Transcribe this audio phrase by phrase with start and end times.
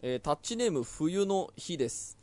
[0.00, 2.16] えータッチネーム冬の日です。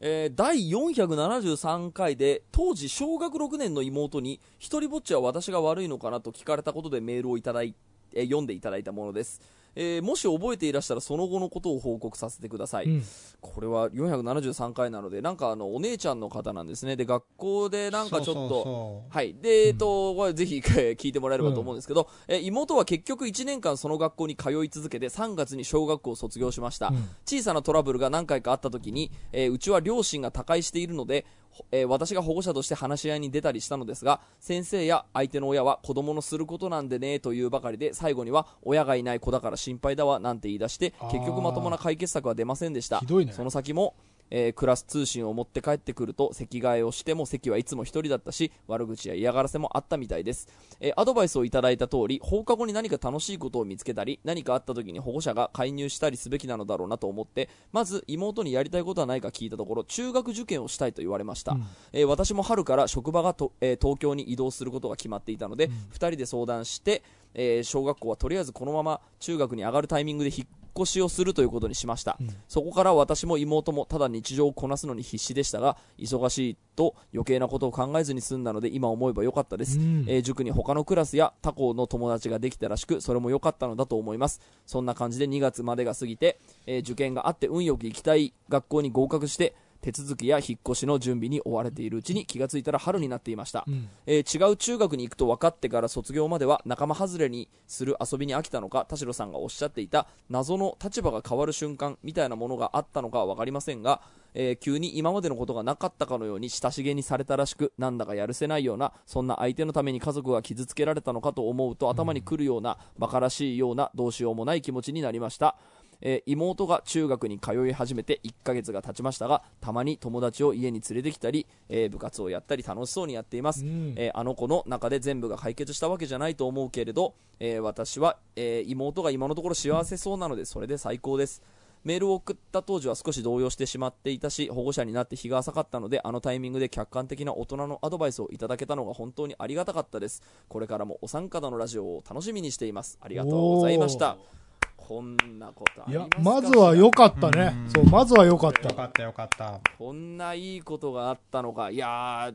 [0.00, 7.74] えー第473回で当時小学6年の妹に一人ぼっちは私が悪いのかなと聞かれたことでメールをいただい
[8.14, 9.42] えー読んでいただいたものです、
[9.74, 13.04] えーもし覚えていらしたらその後のことを報告させてください、うん。
[13.40, 16.96] これは473回なのでなんかあのお姉ちゃんの方なんですね。
[16.96, 19.34] で学校でなんかちょっとはい。
[19.34, 26.88] で、えっと、これぜひえー聞いてもらえればと思うんですけど、えー妹は結局1年間その学校に通い続けて3月に小学校を卒業しました。
[26.88, 27.08] うん。
[27.24, 42.98] 小さなトラブルが何回かあった時に、えーうちは両親が他界しているので、ほえー私が保護者として話し合いに出たりしたのですが、先生や相手の親は子供のすることなんでねというばかりで、最後には親がいない子だから心配だわなんて言い出して、結局まともな解決策は出ませんでした。
[43.00, 43.94] ひどいねその先も、
[44.30, 50.48] えークラス通信を持って帰ってくると席替えをしても席はいつも一人だったし悪口や嫌がらせもあったみたいです、
[50.80, 61.56] えーアドバイスをいただいた通り放課後に何か楽しいことを見つけたり何かあった時に保護者が介入したりすべきなのだろうなと思ってまず妹にやりたいことはないか聞いたところ中学受験をしたいと言われました、
[61.92, 67.02] えー私も春から職場がと、えー東京に移動することが決まっていたので、2人で相談して、
[67.34, 72.18] えー小学校はとりあえずこのまま中学に上がるタイミングで引っ越しをするということにしました、
[72.48, 80.04] そこから私も妹もただ日常をこなすのに必死でしたが忙しいと余計なことを考えずに済んだので今思えばよかったです、うん。
[80.08, 84.40] えー塾に他のクラスや他校の友達ができたらしくそれも良かったのだと思います。
[84.64, 93.88] そんな感じで2月までが過ぎて、えー受験があって運よく行きたい学校に合格して手続きや引っ越しの準備に追われているうちに気がついたら春になっていました、うん。
[94.06, 104.00] えー違う中学に行くと分かってから卒業までは仲間外れにする遊びに飽きたのか田代さんがおっしゃっていた謎の立場が変わる瞬間みたいなものがあったのかは分かりませんが、
[104.34, 115.56] えー急に今までのことがなかったかのように親しげにされたらしくなんだかやるせないようなそんな相手のために家族が傷つけられたのかと思うと頭にくるような馬鹿らしいようなどうしようもない気持ちになりました
[116.02, 123.94] えー妹が中学に通い始めて1ヶ月が経ちましたがたまに友達を家に連れてきたり、えー部活をやったり楽しそうにやっています、うん。
[123.96, 131.42] えーあの子の中で全部が解決したわけじゃないと思うけれど、えー私は、えー妹が今のところ幸せそうなのでそれで最高です。
[131.82, 140.22] メールを送った当時は少し動揺してしまっていたし保護者になって日が浅かったのであのタイミングで客観的な大人のアドバイスをいただけたのが本当にありがたかったです。
[140.48, 142.98] これからもお三方のラジオを楽しみにしています。
[143.00, 144.18] ありがとうございました
[144.90, 146.48] こんなことあいやりますか？
[146.48, 147.54] まずは良かったね。
[147.56, 147.70] うん。
[147.70, 148.70] そうまずは良かった。
[148.70, 149.60] よかったよかった。
[149.78, 152.34] こんないいことがあったのか、いやー、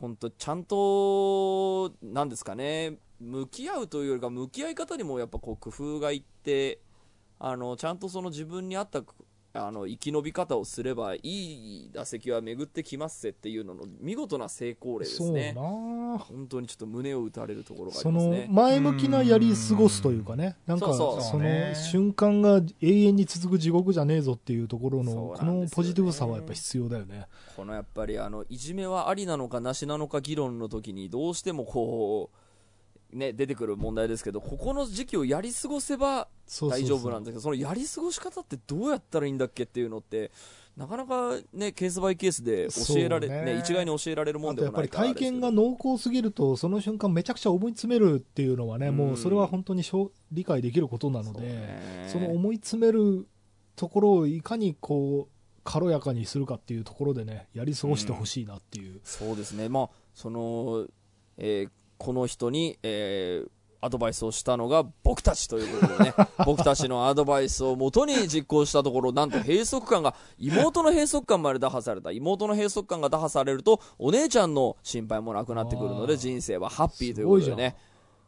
[0.00, 6.80] 本当、ちゃんと、なんですかね、向き合うというよりか、向き合い方にもやっぱこう工夫がいって、
[7.38, 9.04] あのちゃんとその自分に合った
[9.56, 15.52] あの生き延び方をすればいい打席は巡ってきますぜっていうのの見事な成功例ですね。
[15.52, 15.62] な
[16.18, 18.48] 本当にちょっと胸を打たれるところがありそのますね。
[18.50, 27.26] 前向きなやり過ごすというかね、なんかその瞬間が永遠に続く地獄じゃねえぞっていうところのこのポジティブさはやっぱ必要だよね。
[27.54, 32.36] このやっぱりあのいじめはありなのかなしなのか議論の時にどうしてもこう、
[33.14, 36.26] ね、出てくる問題ですけどここの時期をやり過ごせば
[36.68, 40.32] 大丈夫なんですけどそのやり過ごし方ってどうやったらいいんだっけっていうのって
[40.76, 43.42] なかなか、ね、ケースバイケースで教えられ、ね。
[43.42, 48.96] ね一概に教えられるもんであとやっぱり体験が濃厚すぎるとその瞬間めちゃくちゃ思い詰めるっていうのはね、うん。
[48.96, 52.08] もうそれは本当にしょう理解できることなのでね。
[52.12, 53.28] その思い詰める
[53.76, 60.86] ところをいかにこう軽やかにするかっていうところでねやり過ごしてほしいなっていう、そうですね、まあその
[61.38, 63.48] えーこの人に、えー
[63.84, 66.14] アドバイスをしたのが僕たちということでね。
[66.46, 72.10] 僕たちのアドバイスをもとに実行したところなんと閉塞感が妹の閉塞感まで打破された。
[72.10, 77.76] 妹の閉塞感が打破されるとお姉ちゃんの心配もなくなってくるので人生はハッピーということでね。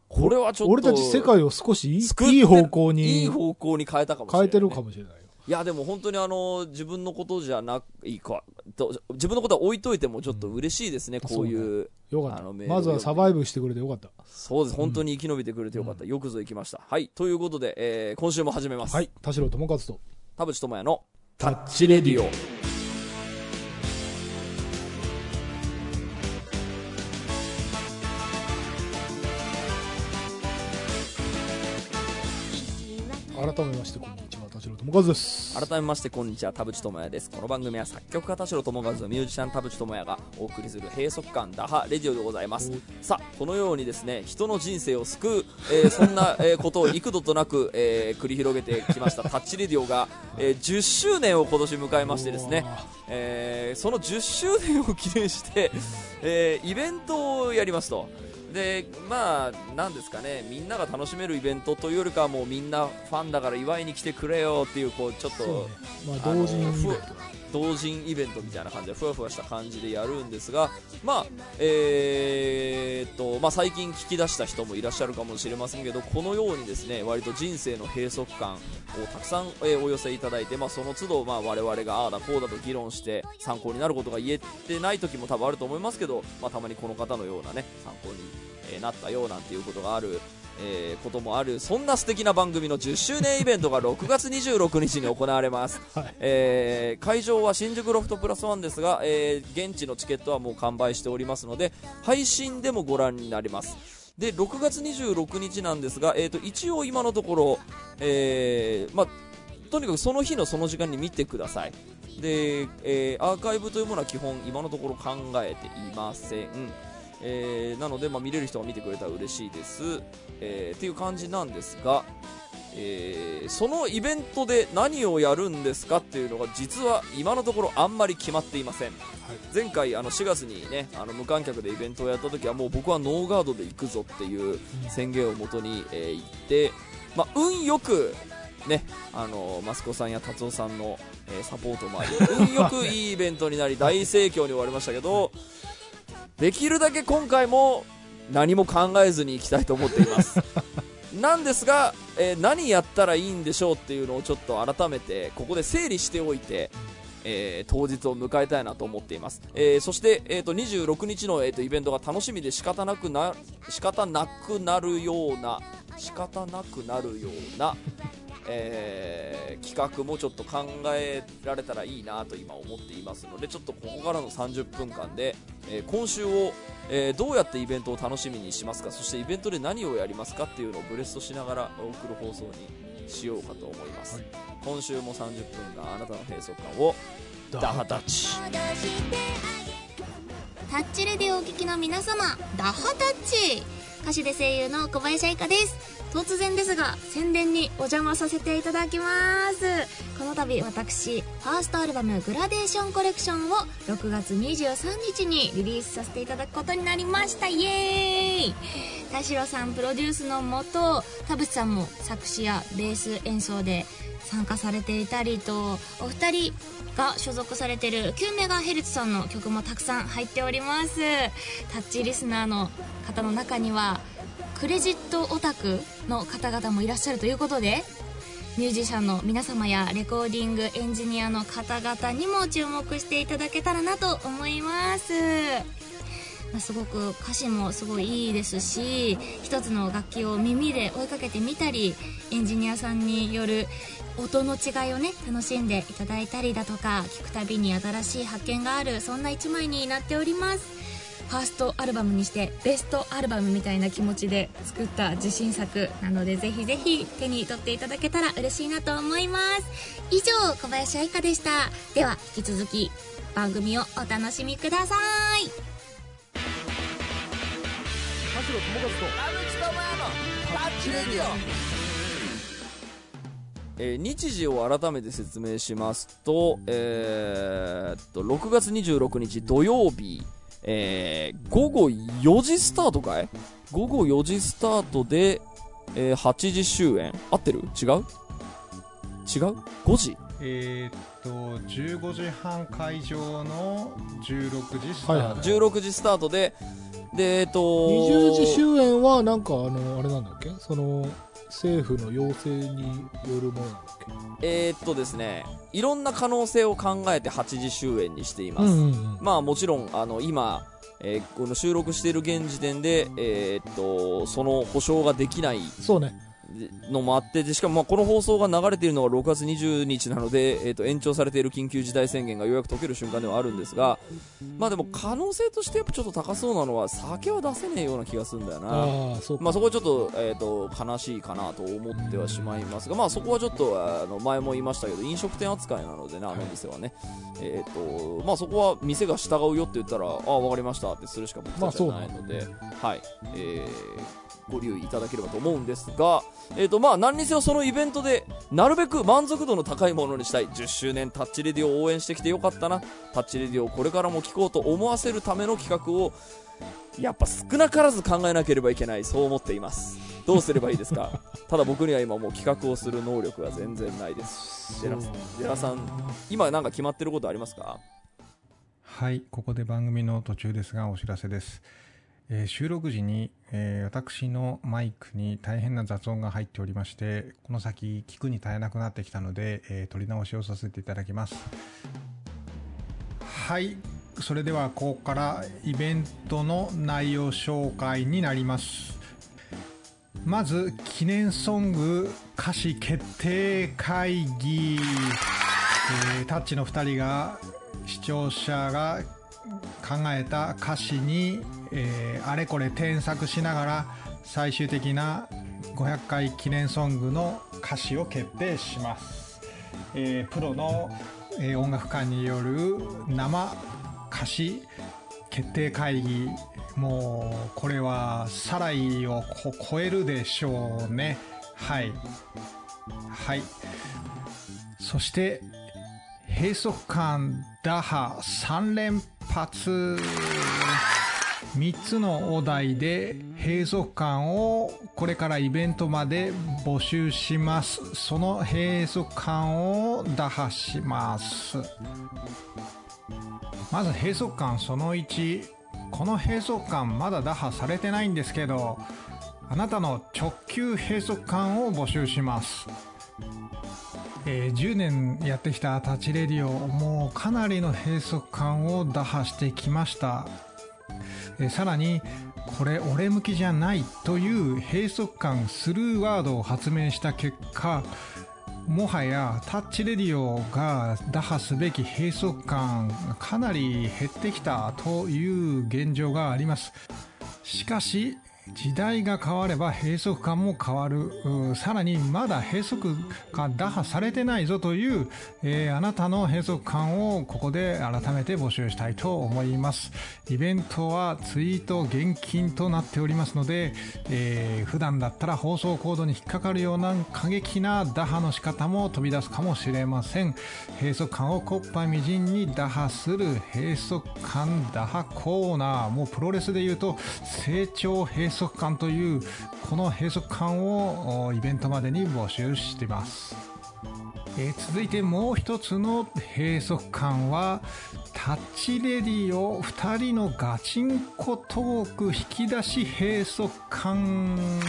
[0.07, 5.13] これはちょっと俺たち世界を少しいい方向にいい方向に変えたかもしれない、ね、変えてるかもしれない。
[5.13, 5.16] よ。
[5.47, 8.43] いやでも本当にあの自分のことじゃないか
[8.75, 12.39] と自分のことは置いといてもちょっと嬉しいですね、こういうよかった。
[12.39, 14.09] あのまずはサバイブしてくれてよかった。
[14.25, 14.75] そうです。
[14.75, 16.81] 本当に生き延びてくれてよかった、よくぞ行きました。
[16.85, 17.09] はい。
[17.15, 19.09] ということで、えー今週も始めます、はい。
[19.21, 20.01] 田代智和と。
[20.35, 21.03] 田淵智也の
[21.37, 22.29] タッチレディオ。
[33.53, 34.26] 改めましてこんにちは
[34.67, 36.51] 田代智和です改めましてこんにちは。
[36.51, 37.29] 田淵智也です。
[37.29, 42.71] この番組は作曲家田代智和とミュージシャン田淵智也がお送りする閉塞感打破レディオでございます。
[43.01, 52.65] さあこのようにですね人の人生を救う、えー そんな、えーことを幾度となく、えー繰り広げてきましたタッチレディオが、えー10周年を今年迎えましてですね
[53.07, 55.71] えーその10周年を記念して、
[56.21, 58.09] えーイベントをやりますと
[58.57, 65.51] でまあなんですかねみんなが楽しめるイベントというよりかはもうみんなファンだから祝いに来てくれよっていうこうちょっとね。
[66.07, 70.69] まあ同人イベントだ同人イベントみたいな感じでふわふわした感じでやるんですが
[71.03, 71.25] まあ
[71.59, 78.57] えーっとまあ最近聞き出した人もいらっしゃるかもしれませんけどこのようにですね割と人生の閉塞感を
[79.13, 90.19] たくさん、えーお寄せいただいて、まあ、その都度、まあ、我々がああだこうだと議論して参考になることが言えてない時も多分あると思いますけど、まあ、たまにこの方のようなね参考に、えーなったようなんていうことがある、
[90.61, 96.15] えーこともあるそんな素敵な番組の10周年イベントが6月26日に行われます、 はい。
[96.19, 101.71] えー会場は新宿ロフトプラスワンですが、えー現地のチケットはもう完売しておりますので
[102.03, 103.77] 配信でもご覧になります。
[104.17, 107.59] で6月26日なんですが、えー、と一応今のところ、
[107.99, 109.07] えーまあ、
[109.69, 111.71] とにかくその日のその時間に見てください。
[112.19, 116.49] で、えーアーカイブというものは基本今のところ考えていません、
[117.21, 120.01] えーなので、まあ、見れる人が見てくれたら嬉しいです、
[120.41, 122.03] えーっていう感じなんですが、
[122.75, 128.91] えーそのイベントで何をやるんですかっていうのが実は今のところあんまり決まっていません。
[129.53, 134.59] 前回あの4月にねあの無観客でイベントをやった時はもう僕はノーガードで行くぞっていう
[134.89, 136.71] 宣言をもとに、えー行って、
[137.15, 138.13] まあ、運よく
[138.67, 142.11] ねあのマスコさんや達夫さんの、えーサポートもあり
[142.47, 145.31] 運よくいいイベントになり大盛況に終わりましたけど
[146.39, 147.83] できるだけ今回も
[148.31, 150.39] 何も考えずに行きたいと思っています。
[151.19, 156.69] なんですが、えー何やったらいいんでしょうっていうのをちょっと改めてここで整理しておいて、
[157.23, 163.33] えー当日を迎えたいなと思っています、えーそして、えー、と26日の、えー、とイベントが楽しみで仕方なくな
[163.69, 165.59] 仕方なくなるような
[165.97, 167.75] 仕方なくなるような、
[168.47, 175.35] えー企画もちょっと考えられたらいいなと今思っていますのでちょっとここからの30分間で、
[175.69, 176.53] えー今週を、
[176.89, 178.91] えーどうやってイベントを楽しみにしますか？
[178.91, 184.25] そしてイベントで何をやりますかっていうのをブレストしながら送る放送にしようかと思います、はい。
[184.63, 185.17] 今週も30
[185.75, 186.95] 分間あなたの閉塞感を
[187.51, 188.27] ダハタッチ。
[190.69, 191.05] タッチ。
[191.05, 193.63] レディオをお聞きの皆様ダッハタッチ
[194.03, 195.75] 歌手で声優の小林愛花です。
[196.13, 199.05] 突然ですが宣伝にお邪魔させていただきま
[199.51, 199.65] す。
[200.17, 203.55] この度私ファーストアルバム「グラデーションコレクション」を
[203.87, 207.47] 6月23日にリリースさせていただくことになりました。
[207.47, 208.55] イエーイ。
[209.11, 213.85] 田代さんプロデュースのもと田淵さんも作詞やベース演奏で
[214.25, 216.53] 参加されていたりとお二人
[216.97, 220.99] が所属されてる 9MHz さんの曲もたくさん入っております。
[221.71, 222.71] タッチリスナーの
[223.05, 224.01] 方の中には
[224.59, 225.79] クレジットオタク
[226.09, 227.83] の方々もいらっしゃるということで
[228.57, 235.13] ミュージシャンの皆様やレコーディングエンジニアの方々にも注目していただけたらなと思います。
[236.59, 241.95] すごく歌詞もすごいいいですし一つの楽器を耳で追いかけてみたり
[242.31, 243.67] エンジニアさんによる
[244.17, 250.77] 音の違いをね楽しんでいただいたりだとか聞くたびに新しい発見があるそんな一枚になっております。
[251.27, 259.65] ファーストアルバムにしてベストアルバムみたいな気持ちで作った自信作なのでぜひぜひ手に取っていただけたら嬉しいなと思います。
[260.09, 261.69] 以上小林愛花でした。
[261.93, 262.89] では引き続き
[263.35, 264.95] 番組をお楽しみくださ
[265.37, 265.76] い。
[268.47, 268.97] 田代友和と。
[270.47, 271.25] タッチレディ
[273.79, 280.23] えー日時を改めて説明しますと,、えーっと6月26日土曜日、
[280.63, 283.29] えー午後4時スタートかい？
[283.71, 285.41] 午後4時スタートで、
[285.95, 287.13] えー8時終演。
[287.29, 287.59] 合ってる？
[287.59, 287.89] 違う？
[287.89, 288.03] 違う
[289.85, 290.17] ?5 時？
[290.39, 291.29] えーっと
[291.67, 293.91] 15時半会場の
[294.23, 295.33] 16時スタはいはい。
[295.33, 296.53] ート、16時スタートで
[297.17, 300.49] でえーっと20時終演はなんかあのあれなんだっけ？
[300.59, 301.05] その
[301.47, 303.79] 政府の要請によるものなんだ
[304.35, 309.17] っえーっとですねいろんな可能性を考えて8時終演にしていけます、うんうんうん。
[309.21, 310.65] まあもちろんあの今、
[310.99, 316.13] えーこの収録している現時点で、えーっとその保証ができないそうね
[316.91, 323.99] のもあってでしかもまあこの放送が流れているのが6月20日なので、えーっと延長されている緊急事態宣言がようやく解ける瞬間ではあるんですが
[324.57, 328.69] まあでも可能性としてやっぱちょっと高そうなのは酒は出せねえような気がするんだよな。
[328.69, 336.93] ああそまあ、そこはちょっと,、えー、と悲しいかなと思ってはしまいますが、まあ、そこはちょっとあの前も言いましたけど飲食店扱いなのでね、あの店はね、
[337.41, 342.47] えーとまあ、そこは店が従うよって言ったら、ああ、分かりましたってするしか僕たちはないので、
[342.81, 343.01] はい。
[343.35, 346.23] えーご留意いただければと思うんですが、
[346.55, 350.47] えーとまあ、何にせよそのイベントでなるべく満足度の高いものにしたい。
[350.47, 352.81] 10周年タッチレディを応援してきてよかったな。
[353.13, 356.13] タッチレディをこれからも聞こうと思わせるための企画を
[356.99, 359.03] やっぱ少なからず考えなければいけない。
[359.03, 359.97] そう思っています。
[360.25, 361.19] どうすればいいですか？
[361.47, 364.81] ただ僕には今もう企画をする能力が全然ないです。
[364.81, 365.77] ジェラさんジェラさん
[366.29, 367.79] 今なんか決まってることありますか？
[368.83, 371.61] はい、ここで番組の途中ですがお知らせです。
[372.29, 381.35] えー収録時に、えー私のマイクに大変な雑音が入っておりまして、この先聞くに耐えなくなってきたので、えー撮り直しをさせていただきます。
[383.21, 383.77] はい、
[384.19, 388.97] それではここからイベントの内容紹介になります。
[390.25, 397.39] まず記念ソング歌詞決定会議、えータッチの2人が
[397.85, 398.99] 視聴者が
[399.81, 401.39] 考えた歌詞に、
[401.71, 403.85] えーあれこれ添削しながら
[404.23, 405.27] 最終的な
[405.75, 409.41] 500回記念ソングの歌詞を決定します、
[409.95, 410.89] えープロの、
[411.39, 413.55] えー音楽家による生
[414.11, 414.63] 歌詞
[415.29, 416.29] 決定会議。
[416.75, 419.23] もうこれはサライを
[419.69, 421.17] 超えるでしょうね。
[421.55, 421.91] はい。
[423.09, 423.41] はい。
[424.79, 425.41] そして
[426.27, 429.97] 閉塞感打破3連発。
[431.55, 436.31] 3つのお題で閉塞感をこれからイベントまで
[436.65, 437.95] 募集します。
[437.95, 441.57] その閉塞感を打破します。
[443.71, 445.45] まず閉塞感その1
[445.91, 448.77] この閉塞感まだ打破されてないんですけど
[449.49, 452.67] あなたの直球閉塞感を募集します。
[454.25, 460.27] えー10年やってきたタッチレディオもうかなりの閉塞感を打破してきました、
[461.39, 462.01] えさらに
[462.57, 467.83] これ俺向きじゃないという閉塞感スルーワードを発明した結果
[468.67, 476.73] もはやタッチレディオが打破すべき閉塞感かなり減ってきたという現状があります。
[477.43, 478.17] しかし
[478.53, 481.11] 時代が変われば閉塞感も変わる。
[481.55, 482.79] さらにまだ閉塞
[483.31, 485.07] が打破されてないぞという、
[485.43, 489.91] えーあなたの閉塞感をここで改めて募集したいと思います。
[490.29, 493.73] イベントはツイート現金となっておりますので、
[494.09, 500.35] えー普段だったら放送コードに引っかかるような過激な打破の仕方も飛び出すかもしれません。
[500.79, 505.89] 閉塞感をコッパみじんに打破する閉塞感打破コーナー。
[505.89, 506.97] もうプロレスで言うと
[507.45, 509.21] 成長閉塞感という
[509.69, 513.35] この閉塞感をイベントまでに募集しています。
[514.37, 517.61] えー続いてもう一つの閉塞感は
[518.13, 524.59] タッチレディを2人のガチンコトーク引き出し閉塞感。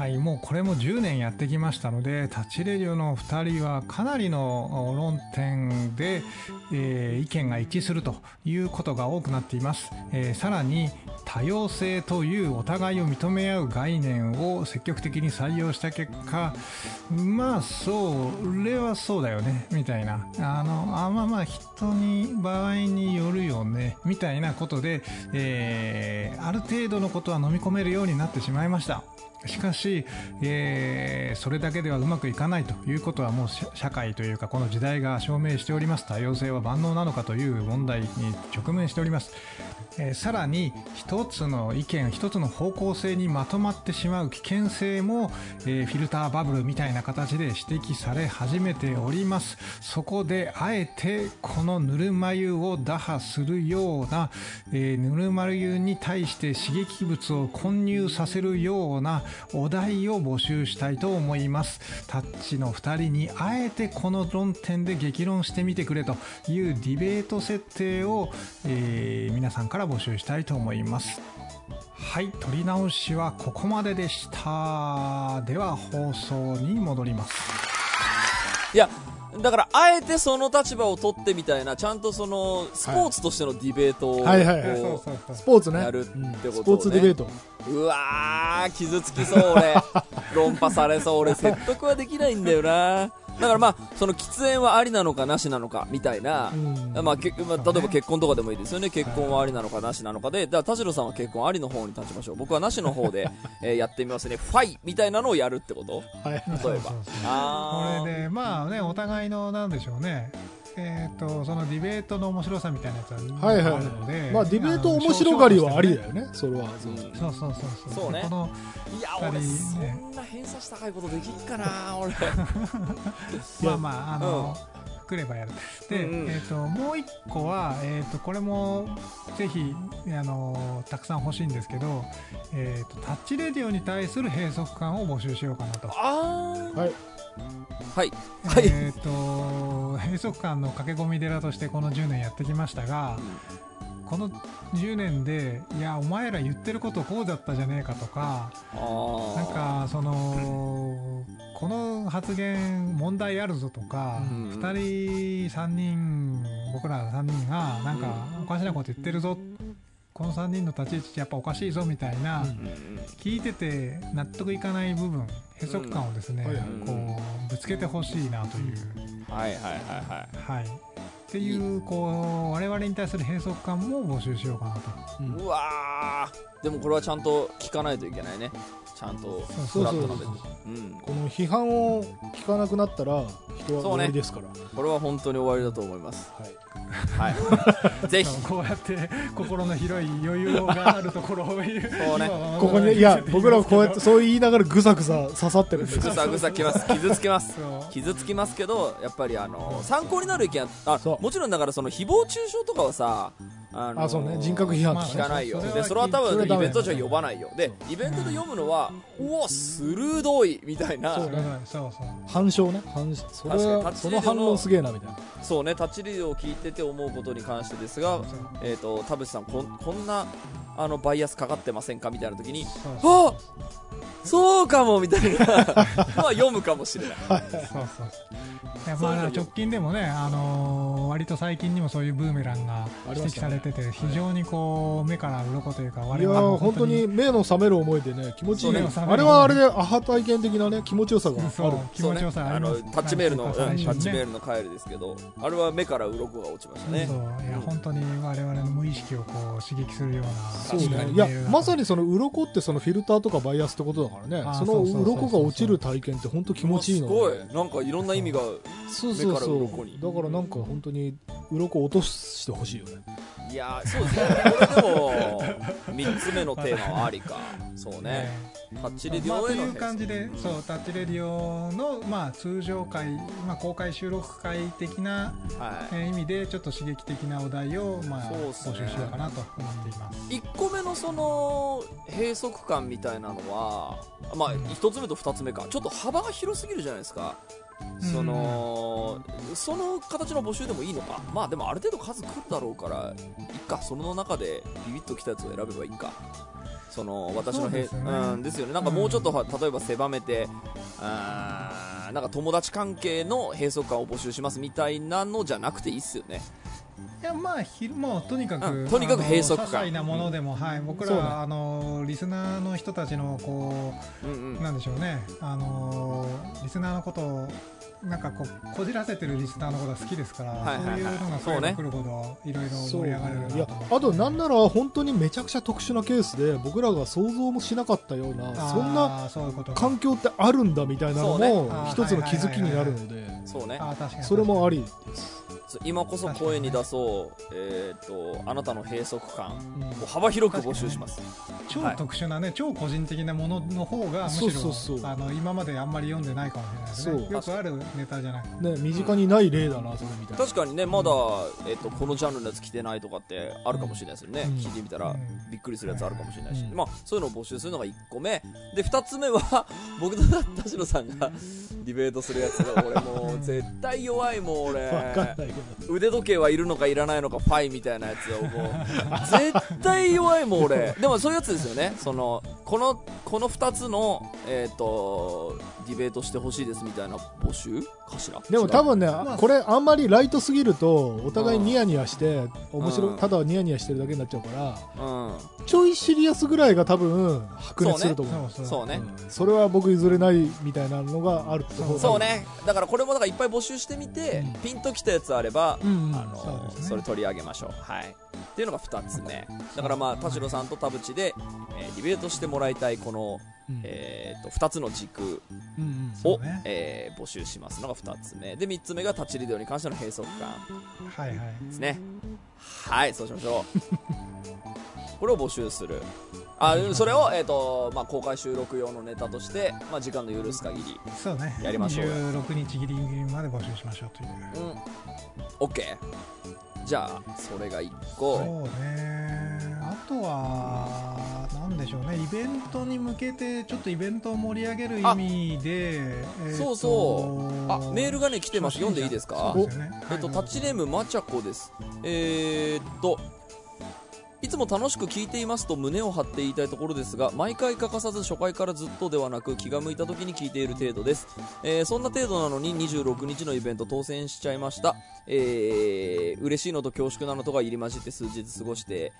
[0.00, 6.22] はい、もうこれも10年やってきましたので、タッチレディオの2人はかなりの論点で、
[6.72, 8.16] えー意見が一致すると
[8.46, 9.90] いうことが多くなっています。
[10.10, 10.88] えーさらに、
[11.26, 16.54] 多様性というお互いを認め合う概念を積極的に採用した結果、
[17.10, 18.30] まあ、そ
[18.64, 20.26] れはそうだよね、みたいな。
[20.38, 25.02] あの、あまあまあ、人に、場合によるよね、みたいなことで、
[25.34, 29.04] えーある程度のことは飲み込めるようになってしまいました。
[29.46, 30.04] しかし、
[30.42, 36.06] えーそれだけではうまくいかないということはもう社会というかこの時代が証明しております。
[36.06, 38.08] 多様性は万能なのかという問題に
[38.54, 39.32] 直面しております、
[39.98, 45.30] えーさらに一つの意見一つの方向性にまとまってしまう危険性も、
[45.60, 49.56] えーフィルターバブルみたいな形で指摘され始めております。
[49.80, 54.30] そこであえてこのぬるま湯を打破するような、
[54.72, 62.06] えーぬるま湯に対して刺激物を混入させるようなお題を募集したいと思います。
[62.06, 66.16] タッチの2人にあえてこの論点で激論してみてくれと
[66.48, 68.30] いうディベート設定を、
[68.66, 71.20] えー皆さんから募集したいと思います。
[71.96, 75.42] はい取り直しはここまででした。
[75.46, 77.34] では放送に戻ります。
[78.74, 78.88] いや
[79.38, 84.44] だからあえてその立場を取ってみたいなちゃんとそのスポーツとしてのディベートをはい。
[84.44, 84.60] はい。
[84.60, 84.80] はい。
[84.80, 85.80] こスポーツね。
[85.80, 86.34] やるってことをね。
[86.44, 86.54] うん。
[86.54, 87.28] スポーツディベート。
[87.68, 89.74] ううわー傷つきそう俺。
[90.34, 91.18] 論破されそう。
[91.18, 97.04] 俺説得はできないんだよなだからまあその喫煙はありなのかなしなのかみたいな、うん。
[97.04, 103.30] まあけまあ、例えば結婚とかでもいいですよね、結婚はありなのかなしなのかで、だ田代さんは結婚ありの方に立ちましょう、僕はなしの方で、
[103.62, 106.02] えーやってみますね、ファイみたいなのをやるってこと？
[106.28, 106.34] はい。
[106.34, 106.90] 例えば。
[108.02, 110.30] これでまあねお互いのなんでしょうね
[110.76, 113.74] えっ、とそのディベートの面白さみたいなやつははいはい。
[113.74, 116.64] あるので、まあ、ディベート面白がりはありだよね、それは。
[116.64, 117.94] うんそうそうそうそう。
[117.94, 118.20] そうね。
[118.22, 118.50] この
[118.98, 122.14] いや、二俺、そんな偏差値高いことできっかな、俺。
[123.62, 124.56] まあまああの、
[125.10, 125.50] 来ればやる。
[125.88, 126.30] で、うんうん。
[126.30, 128.88] えー、ともう一個は、えー、とこれも
[129.36, 129.74] ぜひ、
[130.12, 132.04] あのたくさん欲しいんですけど、
[132.52, 135.88] えー、とタッチレディオに対する閉塞感を募集しようかなと。
[135.88, 136.88] あはい。
[136.90, 136.92] ー
[137.94, 138.12] はい。
[138.46, 138.64] はい。
[138.66, 143.18] えっ、と閉塞感の駆け込み寺としてこの10年やってきましたが
[144.06, 144.28] この
[144.74, 156.42] 10年でいやお前ら言ってることこうだったじゃねえかとかなんかそのこの発言問題あるぞとか、うん2人3人
[156.72, 159.36] 僕ら3人がなんかおかしなこと言ってるぞ、
[160.20, 162.44] この3人の立ち位置やっぱおかしいぞみたいな、
[163.16, 165.26] 聞いてて納得いかない部分
[165.58, 166.46] 閉塞感をですね、
[166.84, 166.92] こ
[167.48, 168.74] うぶつけてほしいなという、
[169.32, 170.58] はいはいはいはい。
[170.58, 170.68] はい、っ
[171.26, 174.80] ていうこう我々に対する閉塞感も募集しようかなと。
[175.20, 176.64] うんうわー。
[176.64, 178.50] でもこれはちゃんと聞かないといけないね
[179.00, 180.82] ちゃんとそうフラットなそうそう目で。
[180.82, 181.00] うん。
[181.00, 182.04] この批判を
[182.34, 183.24] 聞かなくなったら
[183.56, 186.30] 人は終わりですから、これは本当に終わりだと思います。
[187.18, 188.08] はい、はい。
[188.08, 188.42] ぜひ。
[188.42, 191.80] こうやって心の広い余裕があるところを言う。
[191.80, 192.30] そうね。
[192.60, 196.86] ここにいや僕らはこうやってそう言いながらぐさぐさ刺さってるんですぐさぐさきます。
[196.86, 197.58] 傷つきます。
[197.92, 201.22] 傷つきますけどやっぱりあの参考になる意見はあそう。
[201.22, 203.32] もちろんだからその誹謗中傷とかはさ
[203.72, 204.36] あのあそうね。
[204.40, 205.60] 人格批判聞かないよ。
[205.60, 207.50] それはでそれは多分イベントじゃ呼ばないよ。
[207.56, 211.14] でイベントで読むのはうわ鋭いみたいな。
[211.14, 212.06] そうねそうそう。
[212.26, 212.82] 反証ね。
[212.92, 215.18] 反証それ確かにその反論すげえなみたいな。
[215.42, 218.20] そうねタッチリディオを聞いてて思うことに関してですが
[218.62, 220.26] えっと田淵さんこんこんな
[220.76, 222.10] あのバイアスかかってませんか？
[222.10, 223.34] みたいな時にそうそうあ
[224.22, 225.28] そうかもみたいな。
[225.38, 227.16] のは読むかもしれない。
[227.28, 227.40] そう
[227.96, 228.96] そう。
[228.98, 241.50] そう直近でもね、あのー割と最近にもそういうブーメランが指摘されてて、非常にこう目から鱗というか我いや々もー本当に目の覚める思いでね気持ちいい、ねあれはあれでアハ体験的なね気持ちよさがある。
[241.50, 247.06] タッチメールの、うんタッチメールの帰りですけどあれは目から鱗が落ちましたね。
[247.06, 254.44] そういや本当に我々の無意識をこう刺激するようなそう確かにねいやまさににその鱗ってそのフィルターとかバイアスってことだからね。
[254.58, 257.08] その鱗が落ちる体験って本当気持ちいいの。
[257.08, 257.32] すごい。
[257.52, 258.40] なんかいろんな意味が
[258.88, 259.98] そうそう目からそう鱗に。
[260.00, 261.09] だからなんか本当に
[261.50, 263.02] 鱗落としてほしいよね。
[263.50, 264.26] いやそうですね。
[264.44, 265.42] これでも
[265.88, 267.36] 3つ目のテーマはありか。
[267.74, 268.30] そうね。
[268.80, 270.38] タッチレディまあ、オへのという感じで、うん。
[270.38, 275.94] そうタッチレディオの、まあ、通常回、まあ、公開収録会的な、はい。
[275.94, 280.18] えー意味でちょっと刺激的なお題を、まあね募集しようかなと思っています。
[280.28, 284.04] 1個目のその閉塞感みたいなのは
[284.36, 285.66] まあ1つ目と2つ目か。
[285.68, 287.38] ちょっと幅が広すぎるじゃないですか
[288.00, 289.22] その
[289.54, 291.20] その形の募集でもいいのか？
[291.34, 293.82] まあでもある程度数来るだろうからいっか。
[293.82, 296.12] その中でビビッときたやつを選べばいいか。
[296.90, 298.10] その私のへそうですよね。
[298.10, 298.72] うんですよね。
[298.72, 300.48] なんかもうちょっとは例えば狭めて
[300.98, 306.42] あーなんか友達関係の閉塞感を募集しますみたいなのじゃなくていいっすよね
[307.22, 309.66] いやまあ昼もうとにかく、うんとにかく閉塞感。
[309.66, 310.80] 些細なものでも、はい。
[310.80, 313.92] 僕らは、あのリスナーの人たちのこ
[314.24, 314.62] うんううん。
[314.62, 315.20] なんでしょうね。
[315.40, 316.26] あの
[316.62, 317.48] リスナーのことを
[318.02, 321.00] なんかこうこじらせてるリスナーのことが好きですから、はいはいはい。
[321.02, 323.74] そういうのが増えてくるほどいろいろそう盛り上がれるいやなと。
[323.74, 329.28] 思ってあとなんなら本当にめちゃくちゃ特殊なケースで僕らが想像もしなかったようなそんな
[329.74, 333.28] 環境ってあるんだみたいなのも一つの気づきになるので。
[334.22, 335.42] それもありです、
[335.84, 339.58] 今こそ声に出そう、えー、とあなたの閉塞感。
[339.76, 340.02] うん。
[340.02, 341.20] を幅広く募集します、
[341.68, 344.98] 超特殊なね、超個人的なものの方がむしろそうそう。
[345.00, 347.18] そうあの今まであんまり読んでないかもしれないですね。
[347.18, 347.32] そう。
[347.32, 350.44] よくあるネタじゃないね、身近にない例だなそれみたいな。
[350.44, 351.10] 確かにねまだ、
[351.66, 354.54] えー、とこのジャンルのやつ来てないとかってあるかもしれないですよね、うん。
[354.56, 355.50] 聞いてみたら、うん。
[355.50, 356.76] びっくりするやつあるかもしれないし、うん。
[356.76, 358.42] まあ、そういうのを募集するのが1個目。
[358.74, 359.66] で2つ目は
[360.00, 360.22] 僕と
[360.62, 361.30] 田代さんが
[361.84, 364.86] ディベートするやつが俺もう絶対弱いもん俺。
[364.86, 368.72] わかんないけど腕時計はいるのかいらないのかファイみたいなやつをもう。
[369.30, 370.94] 絶対弱いもん俺。
[371.00, 371.94] でもそういうやつですよね。
[371.98, 377.82] そのこのこの2つの、えー、とディベートしてほしいですみたいな募集？
[377.82, 378.40] かしら？
[378.48, 383.14] でも多分ね、まあこれあんまりライトすぎるとお互いニヤニヤして面白うん。
[383.16, 385.34] いただニヤニヤしてるだけになっちゃうからうん。
[385.66, 388.50] ちょいシリアスぐらいが多分白熱すると思う。
[388.50, 392.46] そうそうね、うんそれは僕譲れないみたいなのがあると思そうね。
[392.66, 394.60] だからこれもだからいっぱい募集してみて、うん。
[394.60, 396.14] ピンときたやつあれば、うんうん。
[396.16, 396.82] あのね。
[396.82, 397.82] それ取り上げましょう。
[397.82, 398.06] はい。
[398.06, 399.46] っていうのが2つ目。
[399.76, 401.34] だからまあ田代さんと田淵で、
[401.78, 403.80] えーディベートしてもらいたいこの、うん。
[403.84, 405.42] えー、と2つの軸
[405.78, 406.62] うんうんね。
[406.64, 408.56] えー募集しますのが2つ目。
[408.56, 410.48] で3つ目がタッチリデオに関しての閉塞感。
[411.16, 411.64] はいはい。
[411.66, 411.98] ですね。
[412.88, 413.80] はいそうしましょう。
[415.20, 416.00] これを募集する
[416.62, 421.58] あそれを、えーとまあ、公開収録用のネタとして、まあ、時間の許す限りそうね。
[421.62, 422.12] やりましょうよ。
[422.12, 424.28] 26日ギリギリまで募集しましょうという。
[424.66, 425.66] うん。
[425.66, 425.96] OK
[426.84, 428.38] じゃあそれが1個。
[428.38, 429.60] そうね。
[429.82, 432.16] あとはなんでしょうね。
[432.16, 437.72] イベントに向けてちょっとイベントを盛り上げる意味で、えーとそうそう。
[437.72, 438.74] あメールがね来てます。
[438.74, 439.54] 読んでいいですか？
[439.56, 439.90] ね。
[440.10, 441.72] えっと、はいタッチネームまちゃこです。
[442.02, 443.18] えー、っと、
[444.42, 451.28] いつも楽しく聞いていますと胸を張って言いたいところですが、毎回欠かさず初回からずっとではなく気が向いた時に聞いている程度です。
[451.62, 454.96] えーそんな程度なのに26日のイベント当選しちゃいました。
[455.26, 459.12] えー、嬉しいのと恐縮なのとが入り混じって数日過ごして、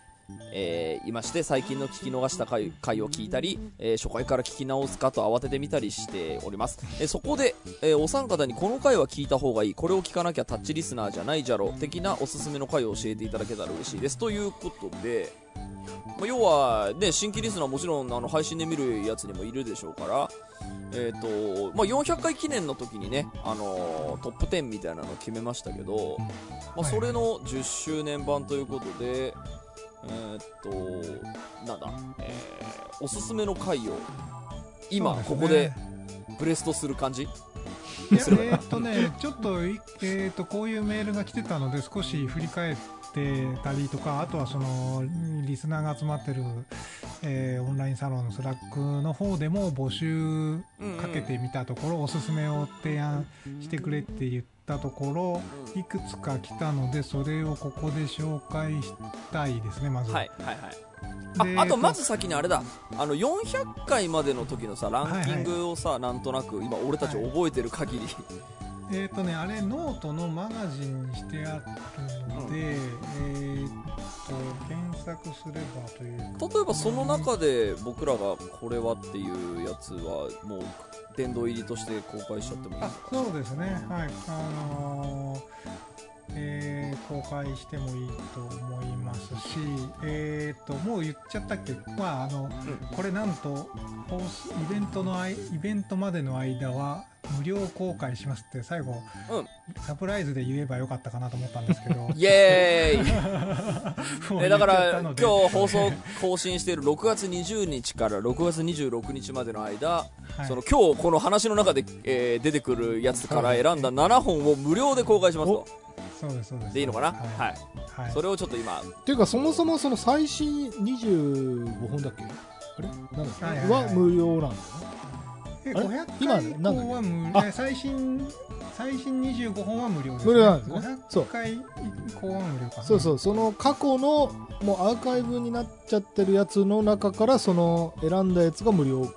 [0.53, 9.75] えーいまして最近の聞き逃した回回を聞いたり、えー初回から聞き直すかと慌ててみたりしております、えーそこで、えお三方にこの回は聞いた方がいい。
[9.75, 14.19] これを聞かなきゃタッチリスナーじゃないじゃろ的なおすすめの回を教えていただけたら嬉しいです。
[14.19, 15.33] ということで、
[16.19, 20.29] まあ要は、ね、新規リスナーもちろんあの配信で見るやつにもいるでしょうから、
[20.93, 21.21] えー
[21.71, 26.17] とまあ、400回記念の時にね、あのートップ10みたいなのを決めましたけど、
[26.77, 29.35] まあ、それの10周年版ということで、
[30.05, 33.97] えーっと、なんだ、えーおすすめの回を
[34.91, 35.73] 今、ここで
[36.39, 37.23] ブレストする感じ？
[37.23, 37.31] いや
[38.11, 42.77] えーっとね、 ちょっとい、えーっとこういうメールが来てたので少し振り返っ
[43.15, 45.03] てたりとかあとはその
[45.47, 46.43] リスナーが集まってる、
[47.23, 50.59] えーオンラインサロンの Slack の方でも募集
[51.01, 53.27] かけてみたところ、おすすめを提案
[53.61, 55.43] してくれって言ったとこ
[55.75, 58.93] ろいくつか来たのでそれをここで紹介し
[59.33, 60.13] たいですねまず。
[60.13, 60.23] は。
[60.23, 61.51] いはいはい。
[61.53, 62.63] でああとまず先にあれだ。
[62.97, 68.07] あの400回までの時のさランキングをさ、なんとなく今俺たち覚えてる限り、
[68.93, 71.63] えっ、とね、あれ、ノートのマガジンにしてある
[72.35, 73.69] ので、えっ、
[74.27, 74.35] と、
[74.69, 76.19] 検索すればという。
[76.39, 76.49] か。
[76.55, 80.63] 例えばその中で僕らがこれはっていうやつはもう
[81.17, 84.11] 殿堂入りとして公開しちゃってもいいのあかそうですね、はい。
[84.29, 84.33] あ
[84.73, 85.41] のー
[86.35, 89.59] えー公開してもいいと思いますし、
[90.05, 91.73] えっ、と、もう言っちゃったっけ？
[91.99, 92.49] まあ、あの、
[92.95, 93.69] これなんと、
[94.71, 97.05] イベントのあい、イベントまでの間は、
[97.37, 98.93] 無料公開しますって最後、
[99.31, 99.49] うん。
[99.83, 102.09] サプライズで言えばよかったかなと思ったんですけど。
[102.17, 104.49] イエーイ。
[104.51, 110.07] だから今日放送更新している6月20日から6月26日までの間、は
[110.43, 110.47] い。
[110.47, 115.67] その今日この話の中で、えー出てくるやつから選んだ7本を無料で公開しますと。
[116.21, 116.75] そうですそうです。
[116.75, 117.07] でいいのかな？
[117.09, 118.13] ははい、い、はい。
[118.13, 118.81] それをちょっと今。
[118.81, 122.25] っていうかそもそもその最新25本だっけ？
[122.25, 122.27] あ
[122.83, 122.89] れ？
[122.89, 124.57] なんだっけ、は無料なんだよね
[125.65, 127.47] えあれ？500今回以降は無あ。
[127.47, 128.29] え最新
[128.77, 131.25] 最新25本は無料です、無料なんですねそう。
[131.25, 131.61] 500回以
[132.21, 132.83] 降は無料かな。
[132.83, 133.19] そうそう。
[133.19, 139.13] その過去のもうアーカイブになっちゃってるやつの中からその選んだやつが無料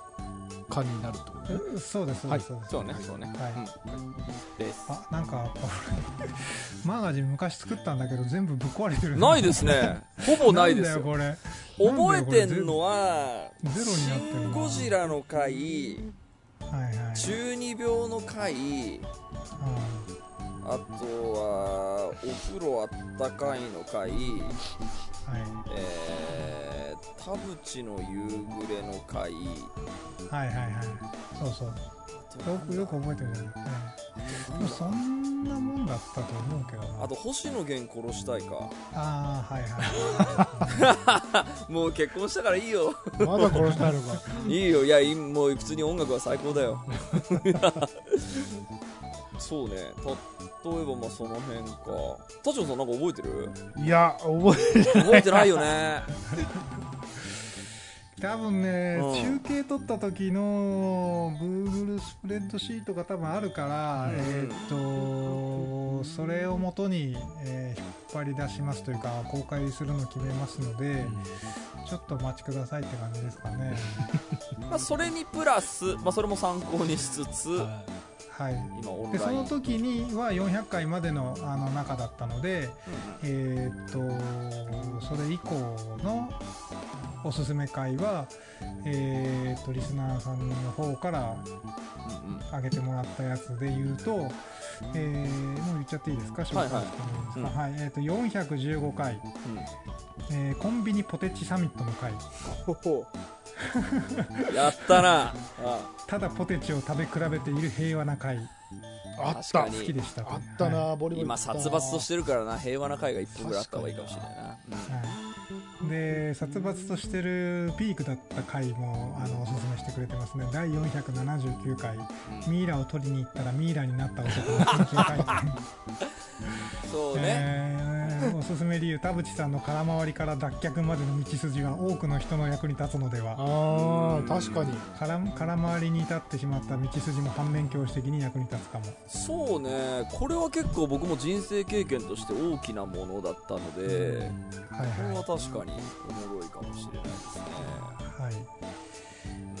[0.68, 1.34] 化になると
[1.78, 2.70] そうですそうですそうです。
[2.70, 3.96] そうねそうね、はい。
[3.96, 4.14] うん。
[4.58, 4.84] です。
[4.88, 5.60] あなんかこ
[6.22, 6.28] れ
[6.84, 9.18] マガジン昔作ったんだけど全部ぶっ壊れてる。
[9.18, 10.02] ないですね。
[10.26, 11.00] ほぼないですよ。
[11.00, 11.36] んだよこれ。
[11.92, 14.40] 覚えてんのは「ゼロになってるな。
[14.42, 15.98] シン・ゴジラ」の回
[17.14, 19.00] 中二病の回。
[20.66, 24.10] あとはお風呂あったかいの回。
[24.10, 24.48] うん
[25.24, 25.42] はい。
[25.74, 28.06] えー、田淵の夕
[28.66, 29.32] 暮れの回。
[30.30, 30.74] はいはいはい。
[31.38, 31.74] そうそう
[32.46, 34.20] よくよく覚えてるじゃない、え
[34.56, 37.04] えでもそんなもんだったと思うけどな。
[37.04, 38.70] あと星野源殺したいか。
[38.94, 41.72] ああはいはい。
[41.72, 42.94] もう結婚したからいいよ。
[43.18, 44.20] まだ殺したいのか。
[44.46, 44.84] いいよ。
[44.84, 46.82] いやいいもう普通に音楽は最高だよ。
[49.38, 49.74] そうね。
[49.76, 51.74] 例えばまあその辺か。
[52.42, 53.50] 田代さんなんか覚えてる？
[53.84, 56.02] いや覚え覚えてないよね
[58.24, 59.40] 多分ね、うん。
[59.40, 64.14] 中継取った時の Google スプレッドシートが多分あるから、うん。
[64.16, 71.04] えーっとそれをもとに、えー引っ張り出しますというか公開するのを決めますので、
[71.88, 73.74] ちょっとお待ちくださいって感じですかね。
[74.70, 77.48] まあそれにプラス、まあ、それも参考にしつつ
[78.36, 78.54] はい。
[79.12, 82.68] でその時には400回までのあの中だったので
[83.22, 85.54] えーっとそれ以降
[86.02, 86.30] の
[87.24, 88.26] おすすめ回は
[88.84, 94.28] えーっとリスナーさんの方からうんうんうん上げてもらったやつで言うと、
[94.94, 96.42] えーもう言っちゃっていいですか？
[96.42, 97.74] 紹介してもいいですか、はい。
[97.78, 99.20] えー、と415回、
[100.30, 102.12] えーコンビニポテチサミットの回。
[102.12, 102.18] うん
[104.54, 105.22] やったな。
[105.28, 105.34] あ。
[106.06, 108.38] ただポテチを食べ比べている平和な回。
[109.18, 109.64] あった。
[109.64, 110.96] 好きでしたあったな、はい。
[110.96, 112.58] ボリボリ今殺伐としてるからな。
[112.58, 114.48] 平和な会が一本ぐらいあった方がいいかもしれないな、は
[115.20, 115.23] い
[115.88, 120.46] でで殺伐としてるピークだった回もあのおすすめしてくれてますね。
[120.52, 121.96] 第479回。
[122.48, 125.24] ミイラを取りに行ったらミイラになった男の緊急会見
[126.90, 128.03] そうね、えー
[128.38, 133.36] おすすめ理由田淵さんの空回りから脱却までの道筋は多くの人の役に立つのでは。
[133.38, 134.72] ああ確かに。
[134.98, 138.84] 空空回りに至ってしまった道筋も反面教師的に役に立つかも。
[139.06, 140.08] そうね。
[140.12, 144.30] これは結構僕も人生経験として大きなものだったので、
[144.70, 145.72] はいこれはは確かに
[146.08, 147.44] おもろいかもしれないですね。
[148.18, 148.83] いはい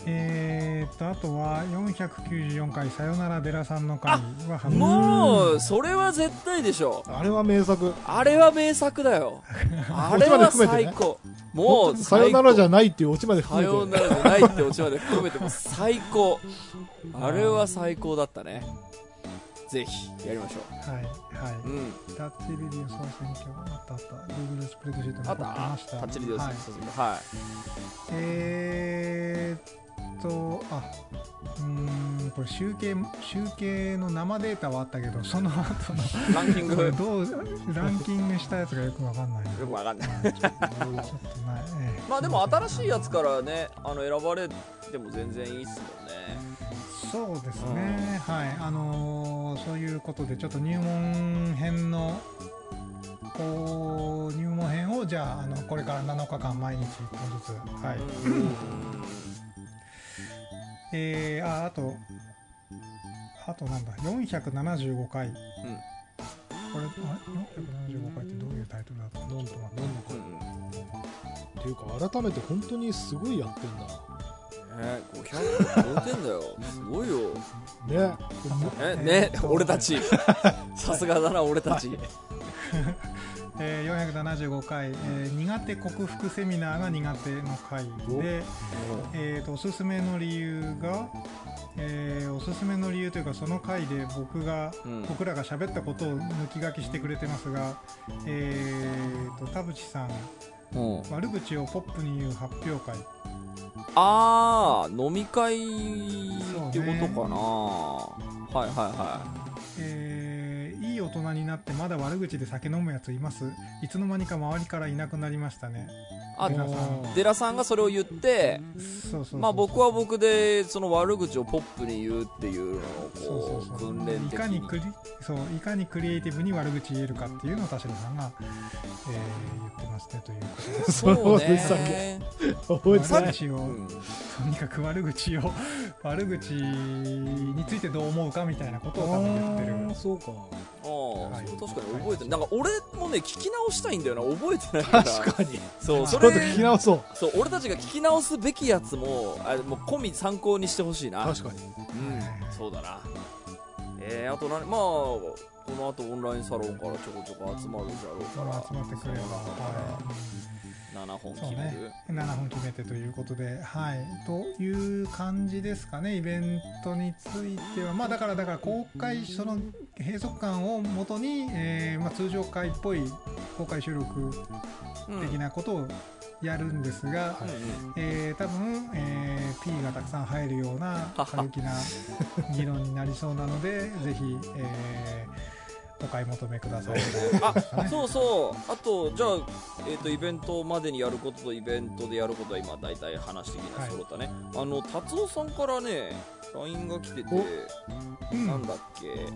[0.06, 4.12] えー、っとあとは494回「さよなら寺さんの会」
[4.48, 7.02] は反もうそれは絶対でしょ。
[7.06, 7.94] あれは名作。
[8.06, 9.42] あれは名作だよ。
[9.90, 11.18] あれは最高。
[11.52, 13.74] もうさよならじゃんないっていうオチまでさ含めて。
[13.74, 16.40] よならじゃないってオチまで含めても最高。
[17.20, 18.62] あれは最高だったね。
[19.68, 21.10] ぜひやりましょはいは
[21.64, 21.88] ううん。
[22.12, 24.32] いタッチリディオ総選挙あったあった。
[24.34, 25.44] Google スプレッドシートにあった。
[25.92, 26.00] た。
[26.00, 26.54] タッチリデオスはい。
[27.00, 27.20] はい。
[28.12, 29.83] えーっ
[30.22, 30.82] とあ
[31.58, 36.02] うーんこれ集計集計の生データはあったけどその後の
[36.34, 37.26] ランキング どう
[37.74, 39.50] ランキングしたやつがよくわかんないな。
[39.50, 40.08] くわかんない
[42.08, 44.54] まあでも新しいやつからねあの選ばれて
[44.98, 46.12] も全然いいっすもんね。
[47.12, 48.56] そうですね、はい。
[48.58, 52.20] あのーそういうことでちょっと入門編の
[53.36, 57.50] こう入門編をじゃああのこれから7日間毎日1本ずつ
[57.84, 58.00] はい、う
[58.34, 58.52] ん
[60.96, 61.92] えー、ああと
[63.46, 65.34] あとなんだ475回、こ
[66.78, 66.88] れあ
[67.58, 71.60] 475回ってどういうタイトルだったのなんだちょっと待ってうん。
[71.60, 73.80] っていうか改めて本当にすごいやってんだ
[74.76, 76.42] ね500超えてんだよ。
[76.62, 77.16] すごいよ。
[77.18, 78.16] ね。
[78.80, 79.98] ええねーっと俺たち。
[80.76, 81.90] さすがだな俺たち
[83.60, 87.84] えー、475回、えー苦手克服セミナーが苦手の回
[88.20, 88.42] で、
[89.12, 91.08] えー、とおすすめの理由が、
[91.76, 95.02] えーおすすめの理由というかその回で僕が、うん。
[95.02, 97.78] 僕らが喋ったことを抜き書きしてくれてますが、
[98.26, 100.10] えー、と田淵さん
[100.74, 101.02] うん。
[101.10, 102.96] 悪口をポップに言う発表会。
[103.94, 109.22] あー飲み会ってことかな、はいはいは
[109.78, 110.23] えーいい
[111.04, 113.44] 大人になってまだ悪口で酒飲むやついます。
[113.82, 115.88] いつの間にか周りからいなくなりましたね。
[116.36, 117.14] あ寺さん。
[117.14, 118.60] デラさんがそれを言って
[119.32, 122.80] まあ僕は僕でその悪口をポップに言うっていうのを
[123.14, 123.94] そうこそううそう。
[123.94, 124.38] 訓練い的に。
[124.38, 124.82] かにクリ
[125.20, 128.44] そういかにクリエイティブに悪口言えるかっていうのを田代さんが、えー
[129.64, 131.58] 言ってますねということで。
[131.58, 132.20] すそうね、
[132.68, 133.88] 覚えてない悪口を、うん。
[133.88, 133.94] と
[134.48, 135.52] にかく悪口を
[136.02, 139.72] 悪口についてどう思うかみたいなことを多分言ってる。
[139.74, 140.26] あーそうか。
[140.84, 141.46] ああ、はい。
[141.46, 144.22] それ確かに覚えてなんか俺もね聞き直したいんだよな。
[144.36, 145.60] 覚えてないから確かに。
[145.80, 147.16] そうそれと聞き直そう。
[147.16, 151.24] そう俺たちが聞き直すべきやつもあれもう込み参考にしてほしいな。
[151.24, 151.58] 確かに。
[151.58, 153.00] うんそうだな。
[154.00, 155.36] えー、あと何まあこ
[155.78, 158.56] の後オンラインサロンからちょこちょこ集まるじゃろうそから。
[158.56, 159.98] の集まってくれば、は
[160.94, 161.92] 7本決める、ね。
[162.10, 164.06] 7本決めてということではい。
[164.26, 167.94] という感じですかねイベントについては。
[167.94, 169.58] まあだからだから公開その
[169.98, 173.00] 閉塞感をもとに、えーまあ、通常会っぽい
[173.56, 174.20] 公開収録
[175.08, 175.88] うん的なことを
[176.44, 177.38] やるんですが、
[177.96, 181.72] えー多分、えー P がたくさん入るような過激な
[182.54, 185.53] 議論になりそうなのでぜひ、えー
[186.04, 186.98] お買い求めください。
[187.42, 188.72] あねそうそう。
[188.72, 189.30] あとじゃあ、
[189.88, 196.12] えー、とイベントまでにやることとイベントでやることは今大体話的には揃ったね、あの達夫さんからね
[196.54, 197.34] LINE が来てて
[198.32, 198.46] うん。
[198.46, 199.26] なんだっけ。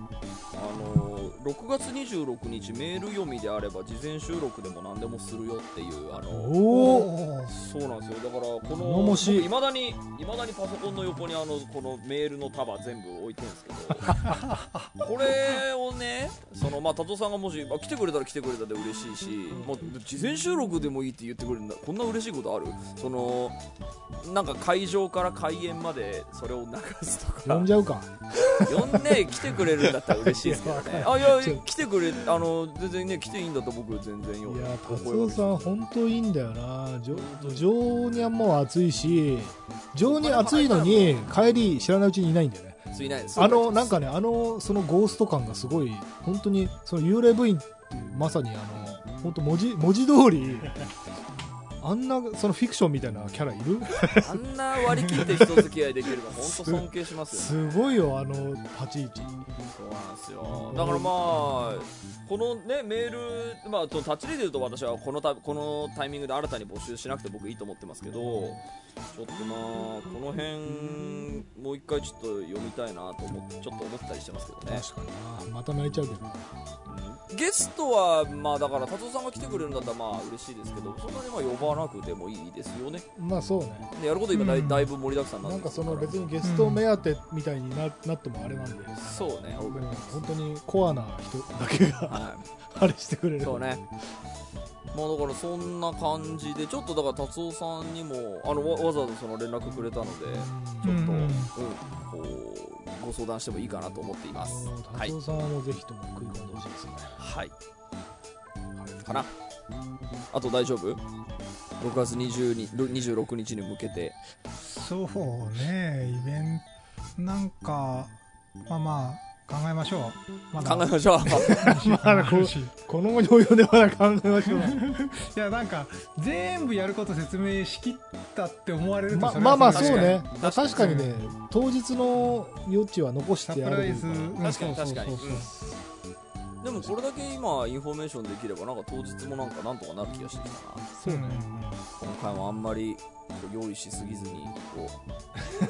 [0.55, 8.31] あの6月26日メール読みであれば事前収録でも何でもするよっていうあのそうなんですよ。
[8.31, 9.49] だからこ頼のい。
[9.49, 13.77] まだにいまだにパソコンの横にあのこのメールの束全部置いてるんですけど。
[15.07, 19.29] これをねそのまあ達夫さんがもし、まあ、来てくれたら来てくれたで嬉しいし、
[19.67, 22.67] まあ、事前収録でもいいって言ってくれるんだこんな嬉しいことある？
[22.97, 23.51] その
[24.33, 26.67] なんか会場から開演までそれを流
[27.07, 27.55] すとか。
[27.55, 28.03] 呼んじゃうか。
[28.75, 31.05] 呼んで来てくれるんだったら嬉しいですけどね。
[31.07, 34.53] あいや来てくれあの全然ね来ていいんだったら僕全然よ。
[34.57, 36.89] いやお達夫さん本当いいんだよな。
[37.55, 39.39] 情にゃんも暑いし
[39.95, 47.59] 情に暑いのに帰り知らないうちにいないんだよねついないですあのなんかねあのそのゴースト感がすごい本当にその幽霊部員
[48.17, 50.59] まさにあの本当文字文字通り
[51.89, 53.81] あんなそのフィクションみたいなキャラいる？
[54.29, 57.71] あんな割り切って人付き合いできるの本当尊敬しますよね。
[57.73, 59.21] すごいよあの立ち位置。
[59.21, 60.73] そうなんですよ。
[60.77, 61.75] だからまあ
[62.29, 70.59] このねメールまあそのタッチレディーと私はこのたこのタイミングで新たに募集しなくて僕いいと思ってますけどちょっとまあこの辺
[71.63, 74.81] もう一回ちょっと読みたいなと思ってちょっと思ったりしてますけどね。
[74.81, 75.55] 確かにな。
[75.55, 76.21] また泣いちゃうけど。
[77.37, 83.01] ゲストはまあだから達夫さんが来てくれるんだったらまあ嬉しいですけどそんなにまあ呼ばなくてもいいですよね。
[83.19, 83.91] まあそうね。
[84.03, 84.69] でやること今だい,、うん。
[84.69, 88.85] だいぶ盛りだくさんなんかその別にゲスト目当てみたいにな,、なってもあれなんで。
[89.17, 92.37] そうね本当にコアな人だけがは
[92.81, 93.43] あれしてくれる。
[93.43, 93.79] いそうね。
[94.97, 101.29] まあだからそんな感じでちょっとだから達夫さんにもあのわわざわざその連絡くれたのでちょっと、うんうん。
[102.11, 102.19] こ
[103.03, 104.67] うご相談してもいいかなと思っています。
[104.67, 105.11] はい。
[105.11, 106.69] 達夫さんはもうぜひとも食い込んでほしい。
[106.71, 107.51] ですね、はい。
[109.05, 109.25] かな。
[110.33, 110.97] あと大丈夫？
[111.83, 114.13] 6月20に26日に向けて。
[114.89, 116.61] そうねイベン
[117.17, 118.07] トなんか
[118.69, 120.13] まあまあ考えましょ
[120.53, 120.55] う。
[120.55, 120.77] まだ。
[120.77, 121.19] 考えましょう。
[121.89, 122.45] まだこう
[122.87, 124.61] この後に及んでまだ考えましょう。
[125.37, 125.87] いやなんか
[126.19, 127.95] 全部やること説明しきっ
[128.37, 130.21] たって思われるとままあまあそうね。
[130.43, 130.69] 確かに。
[130.69, 131.15] 確かにね。
[131.51, 134.07] 当日の余地は残してやるサプライズ。
[134.07, 135.17] うん確かに確かに。
[135.17, 135.29] そう
[136.65, 140.87] でもこれだけ今インフォメーションできればなんか当日もなんかなんとかなる気がしてきたな。
[141.05, 141.21] そうね。
[142.01, 142.97] 今回もあんまり
[143.29, 144.45] こう用意しすぎずに
[144.75, 144.89] こ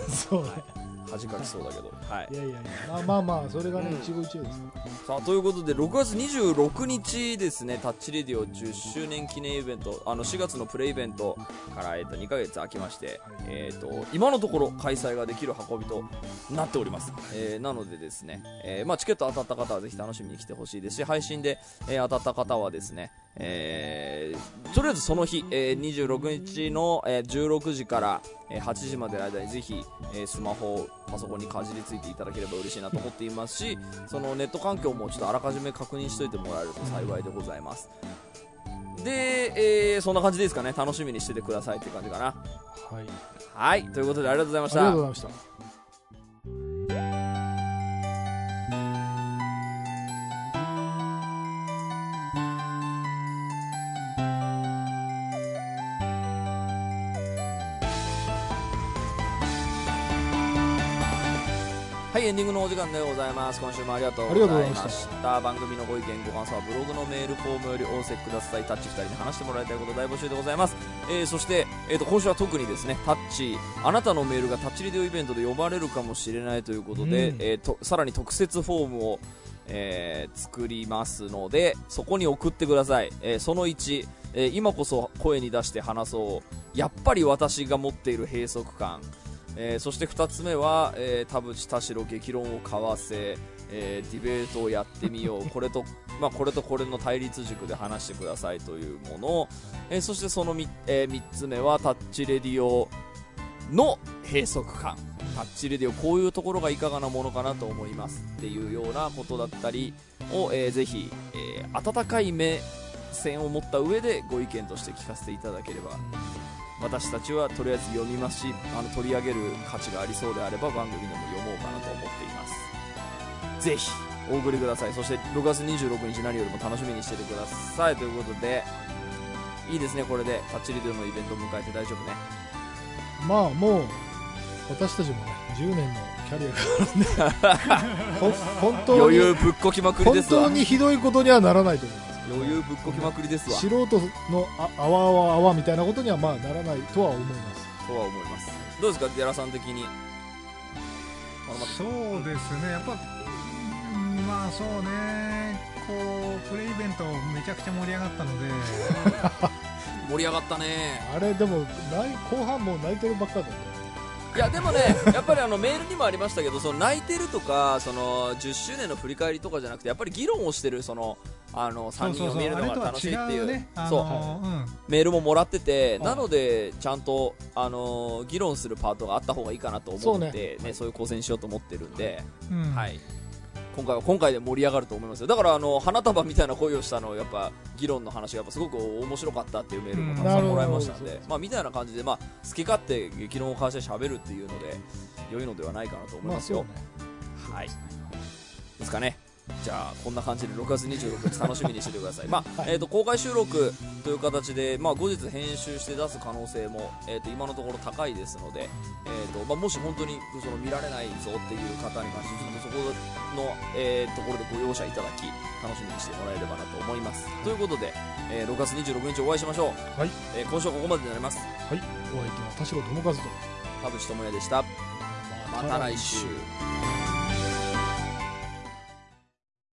[0.08, 0.50] そうね。
[0.50, 1.90] う恥かきそうだけど。
[2.08, 2.28] はい。
[2.30, 4.60] いやいやいやまあまあまあそれがねうん一期一会です。
[4.60, 7.78] からさあということで6月26日ですね。
[7.82, 11.36] タッチラジオ10周年記念イベントあの4月のプレイベント
[11.74, 16.04] から、えっと2ヶ月空きまして、えっと今のところ開催ができる運びと
[16.50, 28.20] なっております、えーなのでですね、えーまあ、チケット当たった方はぜひ楽しみに来てほしいですし配信で、えー当たった方はですね、えーとりあえずその日、えー26日の、えー16時から、
[28.50, 29.82] えー8時までの間にぜひ、
[30.14, 37.88] えースマホパソコンにかじりついていただければ嬉しいなと思っていますしそのネット環境もちょっとあらかじめ確認しておいてもらえると幸いでございます。
[39.04, 40.72] で、えーそんな感じですかね。
[40.76, 42.24] 楽しみにしててくださいっていう感じかな。
[42.26, 42.32] は
[43.02, 43.06] い。
[43.54, 43.84] はい。
[43.92, 45.47] ということでありがとうございましありがたとうございました
[62.38, 63.60] ディングのお時間でございます。
[63.60, 65.40] 今週もありがとうございました。
[65.40, 70.76] 番組のご意見ご感想はブログのメールフォームよりお寄せくださいタッチ2人に話してもらいたいこと大募集でございます、
[71.10, 77.42] えーそして、えー、と今週は特にですねタッチあなたのメールがタッチリデオイベントで呼ばれるかもしれないということで、うん。
[77.42, 79.18] えーとさらに特設フォームを
[79.66, 86.58] えー作りますのでそこに送ってください、えーその1、えー今こそ声に出して話そう。
[86.78, 89.00] やっぱり私が持っている閉塞感
[89.60, 93.36] えーそして2つ目は、えー田淵田代激論を交わせ、
[93.70, 95.46] えーディベートをやってみよう。
[95.50, 95.84] これと,、
[96.20, 99.48] まあ、これとこれの対立軸で話してくださいというもの、
[99.90, 102.88] えーそしてその 3,、え3つ目はタッチレディオ
[103.72, 104.96] の閉塞感。
[105.36, 109.92] タッチレディオこういうところがいかがなものかなと思いますっていうようなことだったり
[110.32, 111.68] を、えーぜひ、えー
[112.00, 112.60] 温かい目
[113.12, 115.90] 線を持った上でご意見として聞かせていただければ
[116.80, 119.36] 私たちはとりあえず読みますしあの取り上げる
[119.70, 122.46] 価値がありそうであれば番組でも読もうかなと思っていま
[123.58, 123.64] す。
[123.64, 123.90] ぜひ
[124.30, 124.92] お送りください。
[124.92, 127.96] そして6月26日何よりも楽しみにしててください。
[127.96, 128.62] ということで
[129.70, 130.04] いいですね。
[130.04, 132.12] これでタッチリデオのイベントを迎えて大丈夫ね。
[133.26, 133.84] まあもう
[134.70, 135.94] 私たちもね10年の
[136.28, 136.54] キャリアが
[137.40, 140.44] あるんで ほ本当余に裕ぶっこきまくり本ですわ。
[140.44, 143.56] 当にひどいことにはならないと思います余裕ぶっこきまくりですわ。
[143.58, 143.98] 素人
[144.30, 147.86] のああわあわあわみたいなことにはまあならないとは思います。
[147.86, 148.50] とは思います。
[148.80, 149.84] どうですかデラさん的に？
[151.76, 152.70] そうですね。
[152.72, 152.96] やっぱう
[153.98, 155.58] んまあそうね。
[155.86, 158.48] こうプレイイベントめちゃくちゃ盛り上がったので。
[159.40, 159.50] た
[160.10, 161.00] 盛り上がったね。
[161.14, 161.64] あれでもな
[162.06, 163.50] い後半もう泣いてるばっかだった
[164.38, 164.78] いやでもね
[165.12, 171.18] やっぱりあのメールにもありましたけどその泣いてるとかその10周年の振り返りとかじゃなくてやっぱり議論をしてるその
[171.52, 173.46] あの3人を見るのが楽しいっていう。
[173.46, 180.68] メールももらってて、はいなのでちゃんと、あのー議論するパートがあった方がいいかなと思ってね。
[180.68, 182.74] ねそういう構成にしようと思ってるんで、うん。
[182.74, 183.00] はい、
[183.76, 185.26] 今回は今回で盛り上がると思いますよ。
[185.26, 191.28] だからあの花束みたいな声をしたのやっぱ議論の話がやっぱすごく面白かったっていうメールもたくさんもらいましたんで、うん。
[191.28, 194.76] まあ、みたいな感じで、まあ、好き勝手議論を交わして喋るっていうので
[195.30, 197.58] 良いのではないかなと思いますよ、まあね。
[197.58, 197.68] はい。
[198.78, 199.27] ですかね
[199.62, 208.70] じじゃあこんな感じで6月26日楽しみにしててください、まあはいえー、と公開収録という形で、まあ、後日編集して出す可能性も、えー、と今のところ高いですので、
[209.04, 212.96] えーとまあ、もし本当にその見られないぞっていう方に関してちょっとそこ
[213.36, 215.28] の、えーところでご容赦いただき
[215.62, 217.26] 楽しみにしてもらえればなと思います。
[217.44, 217.92] ということで、
[218.32, 220.10] えー6月26日お会いしましょう、はい。
[220.34, 221.38] えー今週はここまでになります。
[221.38, 221.48] はい。
[221.68, 223.20] お相手は田代智和と。
[223.82, 224.64] 田淵智也でした。
[225.52, 226.26] また来週